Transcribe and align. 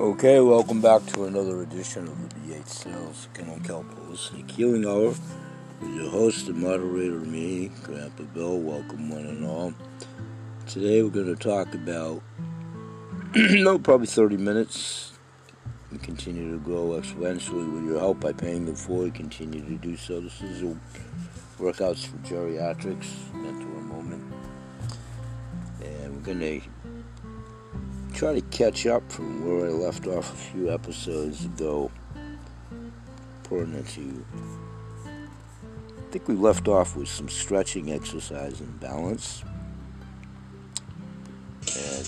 Okay, 0.00 0.40
welcome 0.40 0.80
back 0.80 1.04
to 1.08 1.26
another 1.26 1.60
edition 1.60 2.08
of 2.08 2.16
the 2.30 2.54
BH 2.54 2.68
Sales 2.68 3.28
Kennel 3.34 3.58
Kelp 3.62 3.84
Holistic 3.84 4.50
Healing 4.50 4.86
Hour 4.86 5.08
with 5.08 5.94
your 5.94 6.08
host 6.08 6.48
and 6.48 6.56
moderator, 6.56 7.20
me, 7.20 7.70
Grandpa 7.82 8.22
Bill. 8.32 8.58
Welcome, 8.58 9.10
one 9.10 9.26
and 9.26 9.44
all. 9.44 9.74
Today 10.66 11.02
we're 11.02 11.10
going 11.10 11.26
to 11.26 11.36
talk 11.36 11.74
about, 11.74 12.22
no, 13.34 13.78
probably 13.78 14.06
30 14.06 14.38
minutes. 14.38 15.12
We 15.92 15.98
continue 15.98 16.50
to 16.50 16.58
grow 16.64 16.98
exponentially 16.98 17.70
with 17.70 17.84
your 17.84 17.98
help 17.98 18.20
by 18.20 18.32
paying 18.32 18.68
it 18.68 18.78
forward. 18.78 19.12
Continue 19.12 19.62
to 19.66 19.74
do 19.74 19.98
so. 19.98 20.22
This 20.22 20.40
is 20.40 20.62
a 20.62 20.74
workouts 21.58 22.06
for 22.06 22.16
geriatrics, 22.26 23.34
mentor 23.34 23.82
moment. 23.82 24.32
And 25.82 26.16
we're 26.16 26.22
going 26.22 26.40
to 26.40 26.62
try 28.20 28.34
to 28.34 28.42
catch 28.48 28.86
up 28.86 29.10
from 29.10 29.46
where 29.46 29.64
I 29.64 29.70
left 29.70 30.06
off 30.06 30.30
a 30.30 30.36
few 30.36 30.70
episodes 30.70 31.46
ago. 31.46 31.90
Pertinent 33.44 33.88
to, 33.88 34.24
I 35.06 36.10
think 36.10 36.28
we 36.28 36.34
left 36.34 36.68
off 36.68 36.98
with 36.98 37.08
some 37.08 37.30
stretching 37.30 37.90
exercise 37.90 38.60
and 38.60 38.78
balance. 38.78 39.42
And 41.62 42.04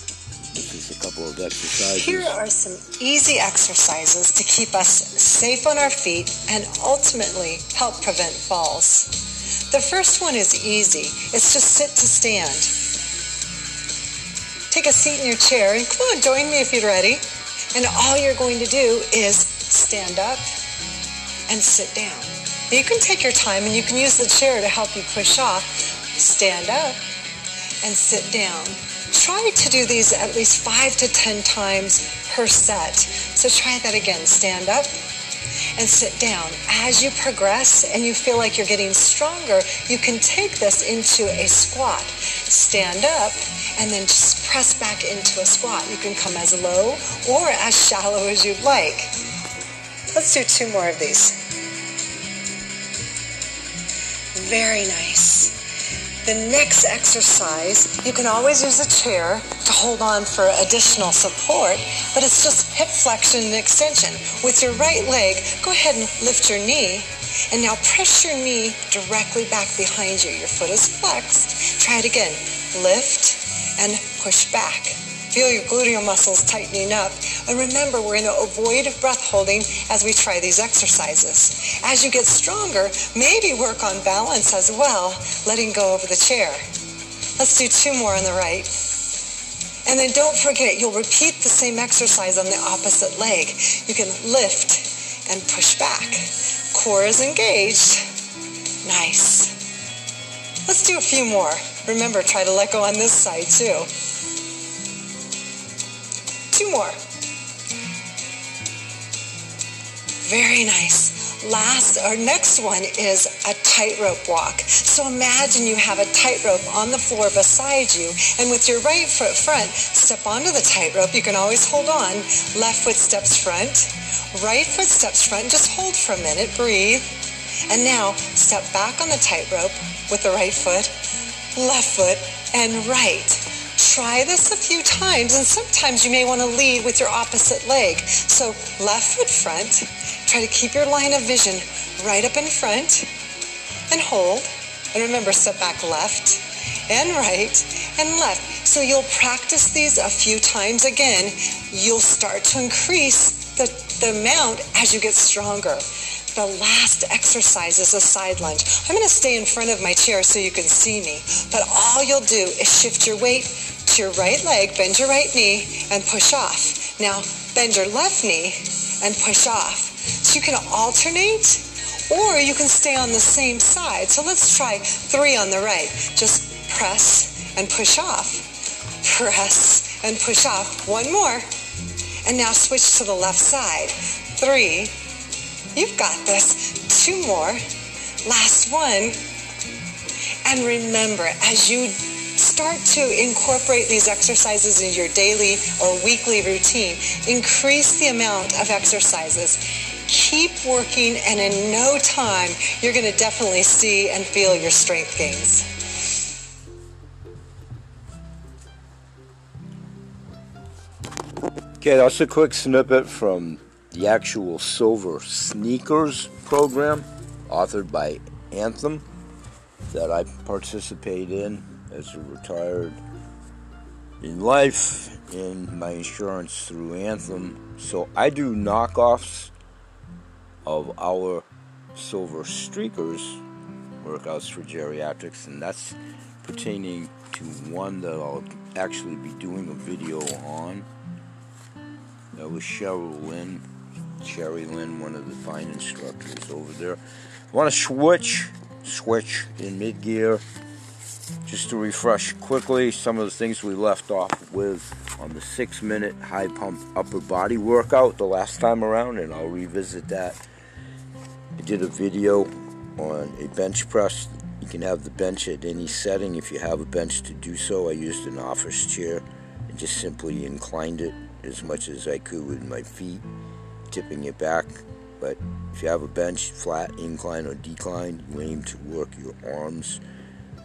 this 0.53 0.75
is 0.75 0.95
a 0.95 1.01
couple 1.01 1.27
of 1.27 1.39
exercises. 1.39 2.05
Here 2.05 2.21
are 2.21 2.45
some 2.45 2.77
easy 3.01 3.39
exercises 3.39 4.31
to 4.33 4.43
keep 4.43 4.75
us 4.75 4.89
safe 4.89 5.65
on 5.65 5.79
our 5.79 5.89
feet 5.89 6.29
and 6.51 6.63
ultimately 6.85 7.57
help 7.73 7.95
prevent 8.03 8.33
falls. 8.33 9.71
The 9.71 9.79
first 9.79 10.21
one 10.21 10.35
is 10.35 10.63
easy. 10.63 11.09
It's 11.35 11.53
just 11.53 11.73
sit 11.73 11.89
to 11.89 12.05
stand. 12.05 12.82
Take 14.73 14.87
a 14.87 14.91
seat 14.91 15.21
in 15.21 15.27
your 15.27 15.37
chair 15.37 15.75
and 15.77 15.85
come 15.85 16.01
on, 16.09 16.19
join 16.19 16.49
me 16.49 16.59
if 16.59 16.73
you're 16.73 16.89
ready. 16.89 17.21
And 17.77 17.85
all 17.93 18.17
you're 18.17 18.33
going 18.33 18.57
to 18.57 18.65
do 18.65 19.03
is 19.13 19.37
stand 19.37 20.17
up 20.17 20.39
and 21.53 21.61
sit 21.61 21.93
down. 21.93 22.17
You 22.73 22.83
can 22.83 22.97
take 22.97 23.21
your 23.21 23.33
time 23.33 23.65
and 23.65 23.71
you 23.71 23.83
can 23.83 23.97
use 23.97 24.17
the 24.17 24.25
chair 24.25 24.61
to 24.61 24.67
help 24.67 24.95
you 24.95 25.03
push 25.13 25.37
off. 25.37 25.61
Stand 26.17 26.71
up 26.71 26.97
and 27.85 27.93
sit 27.93 28.25
down. 28.33 28.65
Try 29.13 29.51
to 29.53 29.69
do 29.69 29.85
these 29.85 30.11
at 30.11 30.33
least 30.33 30.65
five 30.65 30.97
to 30.97 31.07
ten 31.13 31.43
times 31.43 32.09
per 32.33 32.47
set. 32.47 32.95
So 32.95 33.49
try 33.49 33.77
that 33.83 33.93
again. 33.93 34.25
Stand 34.25 34.69
up 34.69 34.85
and 35.79 35.87
sit 35.87 36.17
down. 36.19 36.49
As 36.69 37.03
you 37.03 37.11
progress 37.11 37.83
and 37.93 38.03
you 38.03 38.13
feel 38.13 38.37
like 38.37 38.57
you're 38.57 38.67
getting 38.67 38.93
stronger, 38.93 39.61
you 39.87 39.97
can 39.97 40.19
take 40.19 40.59
this 40.59 40.81
into 40.87 41.29
a 41.31 41.47
squat. 41.47 42.01
Stand 42.01 43.05
up 43.05 43.31
and 43.79 43.89
then 43.91 44.03
just 44.03 44.45
press 44.49 44.77
back 44.79 45.03
into 45.03 45.41
a 45.41 45.45
squat. 45.45 45.85
You 45.89 45.97
can 45.97 46.15
come 46.15 46.35
as 46.37 46.53
low 46.61 46.95
or 47.29 47.49
as 47.49 47.73
shallow 47.87 48.27
as 48.27 48.45
you'd 48.45 48.61
like. 48.63 48.97
Let's 50.15 50.33
do 50.33 50.43
two 50.43 50.71
more 50.71 50.89
of 50.89 50.99
these. 50.99 51.39
Very 54.49 54.85
nice. 54.85 55.62
The 56.25 56.47
next 56.49 56.85
exercise, 56.85 57.99
you 58.05 58.13
can 58.13 58.25
always 58.27 58.63
use 58.63 58.79
a 58.79 58.87
chair 58.87 59.41
to 59.65 59.71
hold 59.73 60.01
on 60.01 60.23
for 60.23 60.47
additional 60.63 61.11
support, 61.11 61.75
but 62.15 62.23
it's 62.23 62.45
just 62.45 62.71
hip 62.71 62.87
flexion 62.87 63.43
and 63.43 63.53
extension. 63.53 64.13
With 64.41 64.63
your 64.63 64.71
right 64.79 65.03
leg, 65.09 65.43
go 65.65 65.71
ahead 65.71 65.95
and 65.95 66.07
lift 66.23 66.49
your 66.49 66.59
knee, 66.59 67.03
and 67.51 67.61
now 67.61 67.75
press 67.83 68.23
your 68.23 68.35
knee 68.35 68.71
directly 68.89 69.43
back 69.51 69.67
behind 69.75 70.23
you. 70.23 70.31
Your 70.31 70.47
foot 70.47 70.69
is 70.69 70.87
flexed. 70.87 71.81
Try 71.81 71.99
it 71.99 72.05
again. 72.05 72.31
Lift, 72.81 73.35
and 73.83 73.91
push 74.23 74.49
back. 74.49 75.12
Feel 75.33 75.49
your 75.49 75.63
gluteal 75.65 76.05
muscles 76.05 76.45
tightening 76.45 76.93
up. 76.93 77.09
And 77.49 77.57
remember, 77.57 77.97
we're 77.97 78.21
going 78.21 78.29
to 78.29 78.45
avoid 78.45 78.85
breath 79.01 79.17
holding 79.33 79.65
as 79.89 80.05
we 80.05 80.13
try 80.13 80.39
these 80.39 80.59
exercises. 80.59 81.81
As 81.83 82.05
you 82.05 82.11
get 82.11 82.29
stronger, 82.29 82.93
maybe 83.17 83.57
work 83.57 83.81
on 83.81 83.97
balance 84.05 84.53
as 84.53 84.69
well, 84.69 85.17
letting 85.49 85.73
go 85.73 85.95
of 85.95 86.05
the 86.05 86.13
chair. 86.13 86.53
Let's 87.41 87.57
do 87.57 87.65
two 87.65 87.97
more 87.97 88.13
on 88.13 88.21
the 88.21 88.37
right. 88.37 88.61
And 89.89 89.97
then 89.97 90.13
don't 90.13 90.37
forget, 90.37 90.77
you'll 90.77 90.93
repeat 90.93 91.41
the 91.41 91.49
same 91.49 91.79
exercise 91.81 92.37
on 92.37 92.45
the 92.45 92.61
opposite 92.69 93.17
leg. 93.17 93.49
You 93.89 93.97
can 93.97 94.13
lift 94.29 94.85
and 95.33 95.41
push 95.49 95.81
back. 95.81 96.13
Core 96.77 97.09
is 97.09 97.25
engaged. 97.25 98.05
Nice. 98.85 99.49
Let's 100.69 100.85
do 100.85 100.95
a 100.99 101.01
few 101.01 101.25
more. 101.25 101.49
Remember, 101.89 102.21
try 102.21 102.43
to 102.43 102.53
let 102.53 102.71
go 102.71 102.83
on 102.83 102.93
this 102.93 103.11
side 103.11 103.49
too. 103.49 103.81
Two 106.63 106.71
more. 106.71 106.91
Very 110.31 110.63
nice. 110.63 111.43
Last, 111.51 111.97
our 111.99 112.15
next 112.15 112.63
one 112.63 112.83
is 112.97 113.27
a 113.43 113.53
tightrope 113.67 114.29
walk. 114.29 114.61
So 114.61 115.05
imagine 115.09 115.67
you 115.67 115.75
have 115.75 115.99
a 115.99 116.05
tightrope 116.13 116.63
on 116.73 116.89
the 116.89 116.97
floor 116.97 117.25
beside 117.35 117.93
you, 117.93 118.07
and 118.39 118.49
with 118.49 118.69
your 118.69 118.79
right 118.79 119.07
foot 119.07 119.35
front, 119.35 119.67
step 119.71 120.25
onto 120.25 120.53
the 120.53 120.63
tightrope. 120.63 121.13
You 121.13 121.21
can 121.21 121.35
always 121.35 121.69
hold 121.69 121.89
on. 121.89 122.15
Left 122.55 122.79
foot 122.79 122.95
steps 122.95 123.35
front, 123.43 123.91
right 124.41 124.65
foot 124.65 124.87
steps 124.87 125.27
front. 125.27 125.51
Just 125.51 125.69
hold 125.69 125.95
for 125.97 126.13
a 126.13 126.23
minute, 126.23 126.55
breathe. 126.55 127.03
And 127.71 127.83
now 127.83 128.13
step 128.13 128.63
back 128.71 129.01
on 129.01 129.09
the 129.09 129.19
tightrope 129.19 129.75
with 130.09 130.23
the 130.23 130.31
right 130.31 130.53
foot, 130.53 130.87
left 131.59 131.91
foot, 131.99 132.17
and 132.55 132.87
right. 132.87 133.52
Try 133.91 134.23
this 134.23 134.49
a 134.51 134.55
few 134.55 134.81
times, 134.81 135.35
and 135.35 135.45
sometimes 135.45 136.05
you 136.05 136.09
may 136.09 136.23
want 136.23 136.39
to 136.39 136.47
lead 136.47 136.85
with 136.85 137.01
your 137.01 137.09
opposite 137.09 137.67
leg. 137.67 137.99
So, 137.99 138.47
left 138.83 139.19
foot 139.19 139.29
front, 139.29 139.83
try 140.25 140.39
to 140.39 140.47
keep 140.47 140.73
your 140.73 140.87
line 140.87 141.11
of 141.11 141.21
vision 141.27 141.59
right 142.07 142.23
up 142.23 142.37
in 142.37 142.45
front, 142.45 143.03
and 143.91 143.99
hold. 143.99 144.41
And 144.95 145.03
remember, 145.03 145.33
step 145.33 145.59
back 145.59 145.83
left 145.83 146.39
and 146.89 147.11
right 147.11 147.53
and 147.99 148.09
left. 148.19 148.65
So, 148.65 148.79
you'll 148.79 149.05
practice 149.19 149.73
these 149.73 149.99
a 149.99 150.09
few 150.09 150.39
times 150.39 150.85
again. 150.85 151.31
You'll 151.69 151.99
start 151.99 152.45
to 152.55 152.63
increase 152.63 153.53
the, 153.59 153.67
the 153.99 154.17
amount 154.17 154.61
as 154.77 154.93
you 154.93 155.01
get 155.01 155.13
stronger. 155.13 155.77
The 156.33 156.47
last 156.57 157.03
exercise 157.11 157.77
is 157.77 157.93
a 157.93 158.01
side 158.01 158.39
lunge. 158.39 158.63
I'm 158.89 158.95
going 158.95 159.05
to 159.05 159.13
stay 159.13 159.37
in 159.37 159.45
front 159.45 159.69
of 159.69 159.83
my 159.83 159.93
chair 159.93 160.23
so 160.23 160.39
you 160.39 160.49
can 160.49 160.63
see 160.63 161.01
me, 161.01 161.21
but 161.51 161.61
all 161.69 162.03
you'll 162.03 162.25
do 162.25 162.49
is 162.57 162.81
shift 162.81 163.05
your 163.05 163.21
weight 163.21 163.45
your 163.97 164.11
right 164.11 164.43
leg, 164.45 164.75
bend 164.77 164.99
your 164.99 165.07
right 165.07 165.29
knee, 165.35 165.65
and 165.91 166.03
push 166.05 166.33
off. 166.33 166.99
Now, 166.99 167.21
bend 167.55 167.75
your 167.75 167.87
left 167.87 168.23
knee 168.23 168.53
and 169.03 169.15
push 169.15 169.47
off. 169.47 169.77
So 169.77 170.39
you 170.39 170.41
can 170.41 170.55
alternate 170.71 171.45
or 172.11 172.37
you 172.37 172.53
can 172.53 172.67
stay 172.67 172.95
on 172.95 173.09
the 173.09 173.19
same 173.19 173.59
side. 173.59 174.09
So 174.09 174.23
let's 174.23 174.57
try 174.57 174.79
three 174.79 175.37
on 175.37 175.49
the 175.49 175.59
right. 175.59 175.89
Just 176.15 176.69
press 176.77 177.55
and 177.57 177.69
push 177.69 177.97
off. 177.97 178.27
Press 179.17 180.03
and 180.03 180.17
push 180.19 180.45
off. 180.45 180.87
One 180.87 181.11
more. 181.11 181.39
And 182.27 182.37
now 182.37 182.51
switch 182.51 182.97
to 182.97 183.03
the 183.03 183.13
left 183.13 183.39
side. 183.39 183.89
Three, 183.89 184.87
You've 185.75 185.97
got 185.97 186.13
this. 186.27 187.03
Two 187.03 187.25
more. 187.25 187.51
Last 188.29 188.71
one. 188.71 189.09
And 190.45 190.61
remember, 190.61 191.25
as 191.49 191.69
you 191.69 191.89
start 192.53 192.77
to 192.85 193.01
incorporate 193.19 193.89
these 193.89 194.07
exercises 194.07 194.79
in 194.79 194.93
your 194.93 195.07
daily 195.15 195.55
or 195.81 195.95
weekly 196.05 196.45
routine, 196.45 196.95
increase 197.27 197.99
the 197.99 198.09
amount 198.09 198.53
of 198.61 198.69
exercises. 198.69 199.57
Keep 200.07 200.51
working, 200.63 201.17
and 201.25 201.39
in 201.39 201.71
no 201.71 201.97
time, 202.03 202.51
you're 202.81 202.93
going 202.93 203.11
to 203.11 203.17
definitely 203.17 203.63
see 203.63 204.11
and 204.11 204.23
feel 204.23 204.55
your 204.55 204.69
strength 204.69 205.17
gains. 205.17 205.65
Okay, 211.77 211.97
that's 211.97 212.21
a 212.21 212.27
quick 212.27 212.53
snippet 212.53 213.07
from 213.09 213.57
the 213.93 214.07
actual 214.07 214.59
Silver 214.59 215.19
Sneakers 215.21 216.27
program, 216.45 217.03
authored 217.49 217.91
by 217.91 218.19
Anthem, 218.51 219.01
that 219.91 220.11
I 220.11 220.25
participate 220.45 221.31
in 221.31 221.72
as 221.93 222.13
a 222.15 222.19
retired 222.21 222.93
in 224.21 224.39
life 224.39 225.17
in 225.33 225.77
my 225.77 225.91
insurance 225.91 226.67
through 226.67 226.95
Anthem. 226.95 227.75
So 227.77 228.09
I 228.15 228.29
do 228.29 228.55
knockoffs 228.55 229.51
of 230.65 230.97
our 230.97 231.43
Silver 231.95 232.43
Sneakers 232.43 233.21
workouts 234.05 234.51
for 234.51 234.61
geriatrics, 234.61 235.47
and 235.47 235.61
that's 235.61 235.95
pertaining 236.43 237.09
to 237.33 237.43
one 237.71 238.01
that 238.01 238.13
I'll 238.13 238.43
actually 238.75 239.15
be 239.15 239.33
doing 239.39 239.69
a 239.69 239.73
video 239.73 240.19
on. 240.45 240.83
That 242.33 242.49
was 242.49 242.63
Cheryl 242.63 243.21
Lynn 243.27 243.61
Sherry 244.25 244.65
Lynn, 244.65 244.99
one 244.99 245.15
of 245.15 245.27
the 245.27 245.35
fine 245.35 245.67
instructors 245.69 246.49
over 246.49 246.71
there. 246.73 246.97
Want 247.51 247.71
to 247.71 247.77
switch, 247.77 248.47
switch 248.83 249.45
in 249.59 249.77
mid 249.77 250.01
gear, 250.01 250.39
just 251.45 251.69
to 251.69 251.77
refresh 251.77 252.33
quickly 252.33 252.91
some 252.91 253.17
of 253.17 253.25
the 253.25 253.31
things 253.31 253.63
we 253.63 253.73
left 253.73 254.11
off 254.11 254.51
with 254.51 254.93
on 255.19 255.29
the 255.29 255.41
six 255.41 255.81
minute 255.81 256.15
high 256.21 256.47
pump 256.47 256.79
upper 256.95 257.19
body 257.19 257.57
workout 257.57 258.17
the 258.17 258.25
last 258.25 258.59
time 258.59 258.83
around, 258.83 259.19
and 259.19 259.33
I'll 259.33 259.47
revisit 259.47 260.07
that. 260.09 260.35
I 261.57 261.61
did 261.61 261.81
a 261.81 261.87
video 261.87 262.45
on 262.97 263.31
a 263.41 263.47
bench 263.55 263.89
press. 263.89 264.27
You 264.61 264.67
can 264.67 264.81
have 264.81 265.03
the 265.03 265.11
bench 265.11 265.47
at 265.47 265.65
any 265.65 265.87
setting 265.87 266.35
if 266.35 266.51
you 266.51 266.59
have 266.59 266.81
a 266.81 266.85
bench 266.85 267.21
to 267.23 267.33
do 267.33 267.55
so. 267.55 267.89
I 267.89 267.93
used 267.93 268.27
an 268.27 268.39
office 268.39 268.85
chair 268.85 269.21
and 269.69 269.77
just 269.77 269.97
simply 269.97 270.45
inclined 270.45 271.01
it 271.01 271.13
as 271.43 271.63
much 271.63 271.89
as 271.89 272.07
I 272.07 272.17
could 272.19 272.45
with 272.47 272.63
my 272.63 272.81
feet, 272.81 273.21
tipping 273.91 274.23
it 274.25 274.37
back. 274.37 274.65
But 275.19 275.37
if 275.73 275.81
you 275.81 275.89
have 275.89 276.01
a 276.01 276.07
bench, 276.07 276.51
flat, 276.51 276.91
incline, 276.99 277.45
or 277.45 277.55
decline, 277.55 278.23
you 278.31 278.41
aim 278.41 278.63
to 278.63 278.77
work 278.79 279.09
your 279.17 279.35
arms 279.53 279.99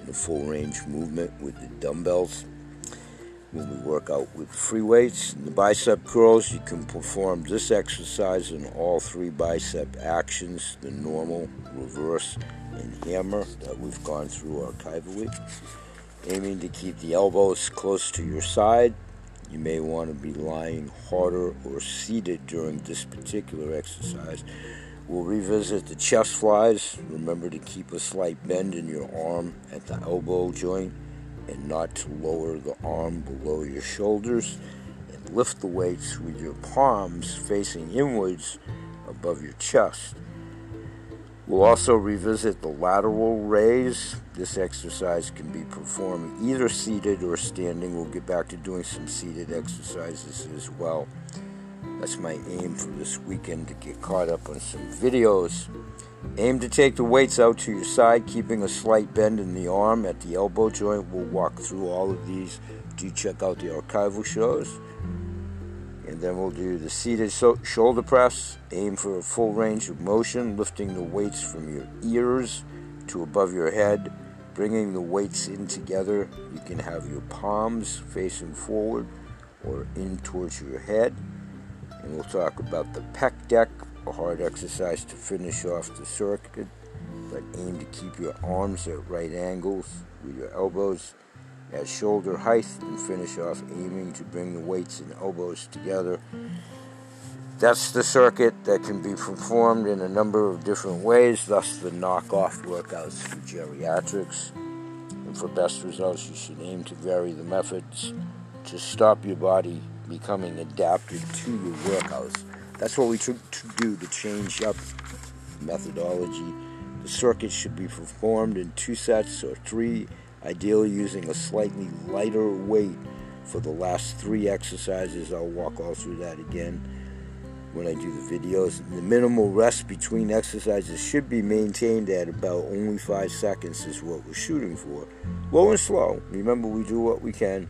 a 0.08 0.12
full 0.12 0.44
range 0.44 0.86
movement 0.86 1.30
with 1.40 1.58
the 1.60 1.66
dumbbells. 1.80 2.44
When 3.52 3.70
we 3.70 3.76
work 3.78 4.10
out 4.10 4.28
with 4.36 4.50
free 4.50 4.82
weights 4.82 5.32
and 5.32 5.46
the 5.46 5.50
bicep 5.50 6.04
curls, 6.04 6.52
you 6.52 6.60
can 6.60 6.84
perform 6.84 7.44
this 7.44 7.70
exercise 7.70 8.50
in 8.50 8.66
all 8.76 9.00
three 9.00 9.30
bicep 9.30 9.96
actions 10.02 10.76
the 10.80 10.90
normal, 10.90 11.48
reverse, 11.72 12.36
and 12.72 13.04
hammer 13.04 13.44
that 13.60 13.78
we've 13.78 14.02
gone 14.04 14.28
through 14.28 14.72
archivally. 14.72 15.34
Aiming 16.26 16.60
to 16.60 16.68
keep 16.68 16.98
the 16.98 17.14
elbows 17.14 17.70
close 17.70 18.10
to 18.10 18.24
your 18.24 18.42
side, 18.42 18.92
you 19.50 19.58
may 19.58 19.80
want 19.80 20.08
to 20.08 20.14
be 20.14 20.34
lying 20.34 20.90
harder 21.08 21.54
or 21.64 21.80
seated 21.80 22.46
during 22.46 22.78
this 22.78 23.04
particular 23.04 23.74
exercise. 23.74 24.44
We'll 25.08 25.24
revisit 25.24 25.86
the 25.86 25.94
chest 25.94 26.34
flies. 26.34 26.98
Remember 27.08 27.48
to 27.48 27.58
keep 27.58 27.92
a 27.92 27.98
slight 27.98 28.46
bend 28.46 28.74
in 28.74 28.86
your 28.86 29.08
arm 29.16 29.54
at 29.72 29.86
the 29.86 29.94
elbow 30.02 30.52
joint 30.52 30.92
and 31.48 31.66
not 31.66 31.94
to 31.94 32.10
lower 32.10 32.58
the 32.58 32.76
arm 32.84 33.20
below 33.20 33.62
your 33.62 33.80
shoulders. 33.80 34.58
And 35.10 35.30
lift 35.30 35.60
the 35.60 35.66
weights 35.66 36.20
with 36.20 36.38
your 36.42 36.52
palms 36.74 37.34
facing 37.34 37.90
inwards 37.90 38.58
above 39.08 39.42
your 39.42 39.54
chest. 39.54 40.14
We'll 41.46 41.62
also 41.62 41.94
revisit 41.94 42.60
the 42.60 42.68
lateral 42.68 43.40
raise. 43.40 44.16
This 44.34 44.58
exercise 44.58 45.30
can 45.30 45.50
be 45.50 45.64
performed 45.64 46.44
either 46.46 46.68
seated 46.68 47.22
or 47.22 47.38
standing. 47.38 47.96
We'll 47.96 48.04
get 48.04 48.26
back 48.26 48.48
to 48.48 48.58
doing 48.58 48.84
some 48.84 49.08
seated 49.08 49.50
exercises 49.50 50.46
as 50.54 50.68
well. 50.68 51.08
That's 51.98 52.16
my 52.16 52.38
aim 52.48 52.76
for 52.76 52.90
this 52.92 53.18
weekend 53.18 53.66
to 53.68 53.74
get 53.74 54.00
caught 54.00 54.28
up 54.28 54.48
on 54.48 54.60
some 54.60 54.86
videos. 54.92 55.66
Aim 56.36 56.60
to 56.60 56.68
take 56.68 56.94
the 56.94 57.02
weights 57.02 57.40
out 57.40 57.58
to 57.58 57.72
your 57.72 57.84
side, 57.84 58.24
keeping 58.26 58.62
a 58.62 58.68
slight 58.68 59.12
bend 59.14 59.40
in 59.40 59.52
the 59.52 59.66
arm 59.66 60.06
at 60.06 60.20
the 60.20 60.36
elbow 60.36 60.70
joint. 60.70 61.08
We'll 61.08 61.24
walk 61.24 61.58
through 61.58 61.88
all 61.88 62.10
of 62.10 62.24
these. 62.26 62.60
Do 62.96 63.10
check 63.10 63.42
out 63.42 63.58
the 63.58 63.68
archival 63.68 64.24
shows. 64.24 64.78
And 66.06 66.20
then 66.20 66.38
we'll 66.38 66.50
do 66.50 66.78
the 66.78 66.88
seated 66.88 67.32
so- 67.32 67.58
shoulder 67.64 68.02
press. 68.02 68.58
Aim 68.70 68.94
for 68.94 69.18
a 69.18 69.22
full 69.22 69.52
range 69.52 69.88
of 69.88 70.00
motion, 70.00 70.56
lifting 70.56 70.94
the 70.94 71.02
weights 71.02 71.42
from 71.42 71.74
your 71.74 71.88
ears 72.04 72.64
to 73.08 73.24
above 73.24 73.52
your 73.52 73.72
head, 73.72 74.12
bringing 74.54 74.92
the 74.92 75.00
weights 75.00 75.48
in 75.48 75.66
together. 75.66 76.28
You 76.54 76.60
can 76.64 76.78
have 76.78 77.10
your 77.10 77.22
palms 77.22 77.98
facing 77.98 78.54
forward 78.54 79.08
or 79.64 79.88
in 79.96 80.18
towards 80.18 80.62
your 80.62 80.78
head. 80.78 81.14
And 82.08 82.16
we'll 82.16 82.24
talk 82.24 82.58
about 82.58 82.94
the 82.94 83.00
pec 83.12 83.32
deck, 83.48 83.68
a 84.06 84.12
hard 84.12 84.40
exercise 84.40 85.04
to 85.04 85.14
finish 85.14 85.66
off 85.66 85.94
the 85.98 86.06
circuit, 86.06 86.66
but 87.30 87.42
aim 87.58 87.78
to 87.78 87.84
keep 87.86 88.18
your 88.18 88.34
arms 88.42 88.88
at 88.88 89.06
right 89.10 89.30
angles 89.30 89.86
with 90.24 90.38
your 90.38 90.50
elbows 90.54 91.14
at 91.70 91.86
shoulder 91.86 92.38
height 92.38 92.66
and 92.80 92.98
finish 92.98 93.36
off 93.36 93.62
aiming 93.72 94.14
to 94.14 94.24
bring 94.24 94.54
the 94.54 94.60
weights 94.60 95.00
and 95.00 95.12
elbows 95.20 95.68
together. 95.70 96.18
That's 97.58 97.92
the 97.92 98.02
circuit 98.02 98.54
that 98.64 98.84
can 98.84 99.02
be 99.02 99.12
performed 99.12 99.86
in 99.86 100.00
a 100.00 100.08
number 100.08 100.48
of 100.48 100.64
different 100.64 101.04
ways, 101.04 101.44
thus 101.44 101.76
the 101.76 101.90
knockoff 101.90 102.62
workouts 102.62 103.20
for 103.20 103.36
geriatrics. 103.36 104.56
And 104.56 105.36
for 105.36 105.48
best 105.48 105.82
results, 105.82 106.26
you 106.30 106.36
should 106.36 106.62
aim 106.62 106.84
to 106.84 106.94
vary 106.94 107.32
the 107.32 107.44
methods 107.44 108.14
to 108.64 108.78
stop 108.78 109.26
your 109.26 109.36
body 109.36 109.82
becoming 110.08 110.58
adapted 110.58 111.20
to 111.34 111.50
your 111.50 111.74
workouts. 111.74 112.42
That's 112.78 112.96
what 112.96 113.08
we 113.08 113.18
to 113.18 113.68
do 113.76 113.96
to 113.96 114.06
change 114.08 114.62
up 114.62 114.76
methodology. 115.60 116.54
The 117.02 117.08
circuit 117.08 117.52
should 117.52 117.76
be 117.76 117.86
performed 117.86 118.56
in 118.56 118.72
two 118.72 118.94
sets 118.94 119.42
or 119.44 119.54
three 119.56 120.08
ideally 120.44 120.90
using 120.90 121.28
a 121.28 121.34
slightly 121.34 121.88
lighter 122.06 122.48
weight 122.48 122.96
for 123.44 123.60
the 123.60 123.70
last 123.70 124.16
three 124.16 124.48
exercises. 124.48 125.32
I'll 125.32 125.46
walk 125.46 125.80
all 125.80 125.94
through 125.94 126.16
that 126.16 126.38
again 126.38 126.80
when 127.72 127.86
I 127.86 127.94
do 127.94 128.12
the 128.12 128.38
videos. 128.38 128.78
The 128.90 129.02
minimal 129.02 129.50
rest 129.50 129.88
between 129.88 130.30
exercises 130.30 131.00
should 131.00 131.28
be 131.28 131.42
maintained 131.42 132.08
at 132.10 132.28
about 132.28 132.64
only 132.66 132.98
five 132.98 133.30
seconds, 133.30 133.84
is 133.86 134.02
what 134.02 134.24
we're 134.26 134.34
shooting 134.34 134.76
for. 134.76 135.06
Low 135.52 135.70
and 135.70 135.80
slow. 135.80 136.22
Remember, 136.30 136.68
we 136.68 136.84
do 136.84 137.00
what 137.00 137.22
we 137.22 137.32
can. 137.32 137.68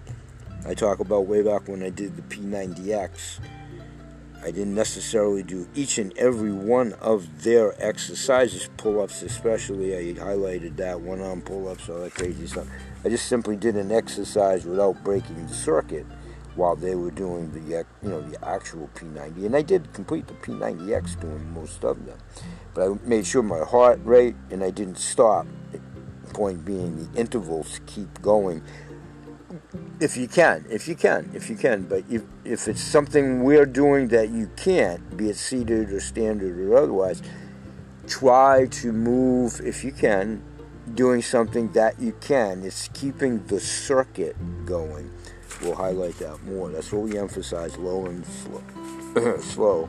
I 0.67 0.75
talk 0.75 1.01
about 1.01 1.27
way 1.27 1.43
back 1.43 1.69
when 1.69 1.83
I 1.83 1.91
did 1.91 2.17
the 2.17 2.23
P90X 2.23 3.41
I 4.41 4.53
didn't 4.53 4.77
necessarily 4.77 5.43
do 5.43 5.67
each 5.75 5.99
and 5.99 6.17
every 6.17 6.53
one 6.53 6.93
of 6.95 7.43
their 7.43 7.75
exercises, 7.83 8.71
pull 8.77 9.01
ups 9.01 9.23
especially. 9.23 9.97
I 9.97 10.15
highlighted 10.15 10.77
that 10.77 11.01
one 11.01 11.21
arm 11.21 11.43
pull 11.43 11.69
ups, 11.69 11.89
all 11.89 11.99
that 12.01 12.15
crazy 12.15 12.47
stuff. 12.47 12.69
I 13.05 13.09
just 13.09 13.27
simply 13.27 13.57
did 13.57 13.75
an 13.75 13.91
exercise 13.91 14.65
without 14.65 15.03
breaking 15.03 15.45
the 15.47 15.55
circuit 15.55 16.07
while 16.55 16.77
they 16.77 16.95
were 16.95 17.11
doing 17.11 17.51
the 17.51 17.85
you 18.03 18.09
know 18.09 18.21
the 18.21 18.45
actual 18.47 18.89
P90, 18.95 19.47
and 19.47 19.57
I 19.57 19.63
did 19.63 19.93
complete 19.93 20.29
the 20.29 20.35
P90X 20.35 21.21
doing 21.21 21.53
most 21.53 21.85
of 21.85 22.07
them. 22.07 22.19
But 22.75 22.91
I 22.91 22.95
made 23.05 23.27
sure 23.27 23.43
my 23.43 23.65
heart 23.65 24.01
rate 24.05 24.37
and 24.51 24.63
I 24.63 24.71
didn't 24.71 24.99
stop. 24.99 25.47
Point 26.33 26.65
being, 26.65 26.97
the 26.97 27.19
intervals 27.19 27.81
keep 27.87 28.23
going 28.23 28.63
if 30.01 30.17
you 30.17 30.29
can, 30.29 30.65
if 30.71 30.87
you 30.87 30.95
can, 30.95 31.31
if 31.35 31.51
you 31.51 31.57
can. 31.57 31.83
But 31.83 32.05
if, 32.11 32.23
if 32.45 32.69
it's 32.69 32.81
something 32.81 33.43
we're 33.43 33.67
doing 33.67 34.09
that 34.09 34.31
you 34.31 34.51
can't, 34.57 35.17
be 35.17 35.31
it 35.31 35.37
seated 35.37 35.91
or 35.91 36.01
standard 36.01 36.59
or 36.59 36.77
otherwise, 36.77 37.23
try 38.07 38.67
to 38.67 38.93
move, 38.93 39.61
if 39.65 39.85
you 39.85 39.93
can, 39.93 40.43
doing 40.95 41.23
something 41.23 41.73
that 41.73 41.99
you 42.01 42.13
can. 42.21 42.63
It's 42.63 42.89
keeping 42.89 43.45
the 43.47 43.61
circuit 43.61 44.37
going. 44.65 45.11
We'll 45.63 45.75
highlight 45.75 46.19
that 46.19 46.43
more. 46.45 46.71
That's 46.71 46.93
what 46.93 47.03
we 47.03 47.19
emphasize 47.19 47.77
low 47.77 48.07
and 48.07 48.25
slow, 48.27 49.39
slow 49.41 49.89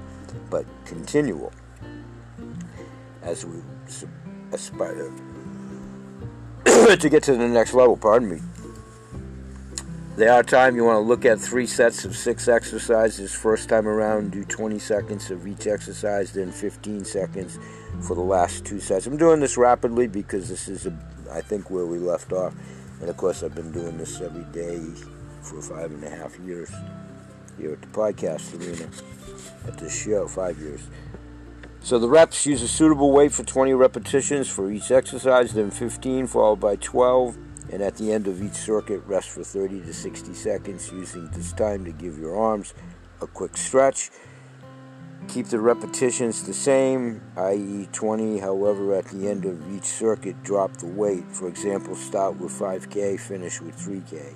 but 0.49 0.65
continual 0.85 1.51
as 3.21 3.45
we 3.45 3.59
aspire 4.51 5.11
to 6.65 7.09
get 7.09 7.23
to 7.23 7.35
the 7.35 7.47
next 7.47 7.73
level. 7.73 7.97
Pardon 7.97 8.29
me. 8.29 8.41
There 10.19 10.33
are 10.33 10.43
time 10.43 10.75
you 10.75 10.83
want 10.83 10.97
to 10.97 11.07
look 11.07 11.23
at 11.23 11.39
three 11.39 11.65
sets 11.65 12.03
of 12.03 12.13
six 12.13 12.49
exercises. 12.49 13.31
First 13.31 13.69
time 13.69 13.87
around, 13.87 14.33
do 14.33 14.43
20 14.43 14.77
seconds 14.77 15.31
of 15.31 15.47
each 15.47 15.65
exercise, 15.65 16.33
then 16.33 16.51
15 16.51 17.05
seconds 17.05 17.57
for 18.05 18.15
the 18.15 18.21
last 18.21 18.65
two 18.65 18.81
sets. 18.81 19.07
I'm 19.07 19.15
doing 19.15 19.39
this 19.39 19.55
rapidly 19.55 20.07
because 20.09 20.49
this 20.49 20.67
is, 20.67 20.85
a, 20.85 20.93
I 21.31 21.39
think, 21.39 21.69
where 21.69 21.85
we 21.85 21.99
left 21.99 22.33
off. 22.33 22.53
And 22.99 23.09
of 23.09 23.15
course, 23.15 23.43
I've 23.43 23.55
been 23.55 23.71
doing 23.71 23.97
this 23.97 24.19
every 24.19 24.43
day 24.51 24.81
for 25.41 25.61
five 25.61 25.89
and 25.89 26.03
a 26.03 26.09
half 26.09 26.37
years 26.39 26.69
here 27.57 27.71
at 27.71 27.81
the 27.81 27.87
podcast 27.87 28.59
arena, 28.59 28.89
at 29.69 29.77
this 29.77 30.03
show, 30.03 30.27
five 30.27 30.59
years. 30.59 30.81
So 31.79 31.97
the 31.97 32.09
reps 32.09 32.45
use 32.45 32.61
a 32.61 32.67
suitable 32.67 33.13
weight 33.13 33.31
for 33.31 33.45
20 33.45 33.73
repetitions 33.73 34.49
for 34.49 34.69
each 34.69 34.91
exercise, 34.91 35.53
then 35.53 35.71
15 35.71 36.27
followed 36.27 36.59
by 36.59 36.75
12 36.75 37.37
and 37.71 37.81
at 37.81 37.97
the 37.97 38.11
end 38.11 38.27
of 38.27 38.41
each 38.41 38.53
circuit, 38.53 39.01
rest 39.05 39.29
for 39.29 39.43
30 39.43 39.81
to 39.81 39.93
60 39.93 40.33
seconds, 40.33 40.91
using 40.91 41.27
this 41.29 41.53
time 41.53 41.85
to 41.85 41.91
give 41.91 42.17
your 42.17 42.35
arms 42.35 42.73
a 43.21 43.27
quick 43.27 43.55
stretch. 43.57 44.09
Keep 45.27 45.47
the 45.47 45.59
repetitions 45.59 46.43
the 46.43 46.53
same, 46.53 47.21
i.e., 47.37 47.87
20. 47.91 48.39
However, 48.39 48.95
at 48.95 49.05
the 49.05 49.27
end 49.27 49.45
of 49.45 49.75
each 49.75 49.83
circuit, 49.83 50.41
drop 50.43 50.77
the 50.77 50.87
weight. 50.87 51.25
For 51.31 51.47
example, 51.47 51.95
start 51.95 52.39
with 52.39 52.51
5K, 52.51 53.19
finish 53.19 53.61
with 53.61 53.77
3K. 53.77 54.35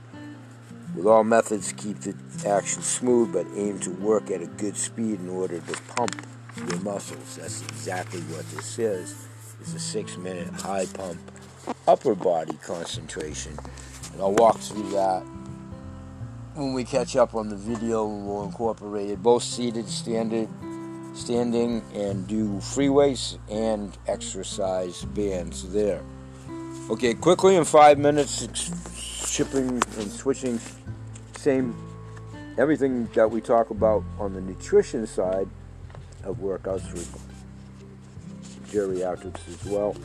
With 0.96 1.08
all 1.08 1.24
methods, 1.24 1.74
keep 1.74 2.02
the 2.02 2.14
action 2.46 2.84
smooth, 2.84 3.34
but 3.34 3.48
aim 3.56 3.80
to 3.80 3.90
work 3.90 4.30
at 4.30 4.44
a 4.44 4.46
good 4.46 4.78
speed 4.78 5.20
in 5.22 5.30
order 5.30 5.60
to 5.60 5.82
pump 5.96 6.28
your 6.58 6.80
muscles. 6.82 7.38
That's 7.38 7.64
exactly 7.64 8.22
what 8.22 8.46
this 8.52 8.78
is. 8.78 9.28
It's 9.60 9.74
a 9.74 9.80
six-minute 9.80 10.50
high 10.50 10.86
pump 10.86 11.18
upper 11.88 12.16
body 12.16 12.58
concentration. 12.62 13.58
And 14.14 14.22
I'll 14.22 14.34
walk 14.34 14.58
through 14.60 14.90
that 14.92 15.24
when 16.56 16.74
we 16.74 16.84
catch 16.84 17.16
up 17.16 17.36
on 17.36 17.50
the 17.50 17.56
video. 17.56 18.06
We'll 18.06 18.44
incorporate 18.44 19.10
it 19.10 19.22
both 19.22 19.44
seated, 19.44 19.88
standard, 19.88 20.48
standing, 21.14 21.84
and 21.94 22.28
do 22.28 22.60
free 22.60 22.90
weights 22.90 23.38
and 23.50 23.98
exercise 24.08 25.04
bands 25.06 25.72
there. 25.72 26.02
Okay, 26.90 27.14
quickly 27.14 27.56
in 27.56 27.64
five 27.64 27.98
minutes, 27.98 28.48
shipping 28.96 29.70
and 29.70 30.12
switching, 30.12 30.60
same 31.38 31.76
everything 32.58 33.08
that 33.16 33.30
we 33.30 33.42
talk 33.42 33.70
about 33.70 34.04
on 34.20 34.34
the 34.34 34.42
nutrition 34.42 35.08
side 35.08 35.48
of 36.24 36.38
workouts 36.38 36.84
geriatrics 38.68 39.48
as 39.48 39.66
well. 39.66 39.96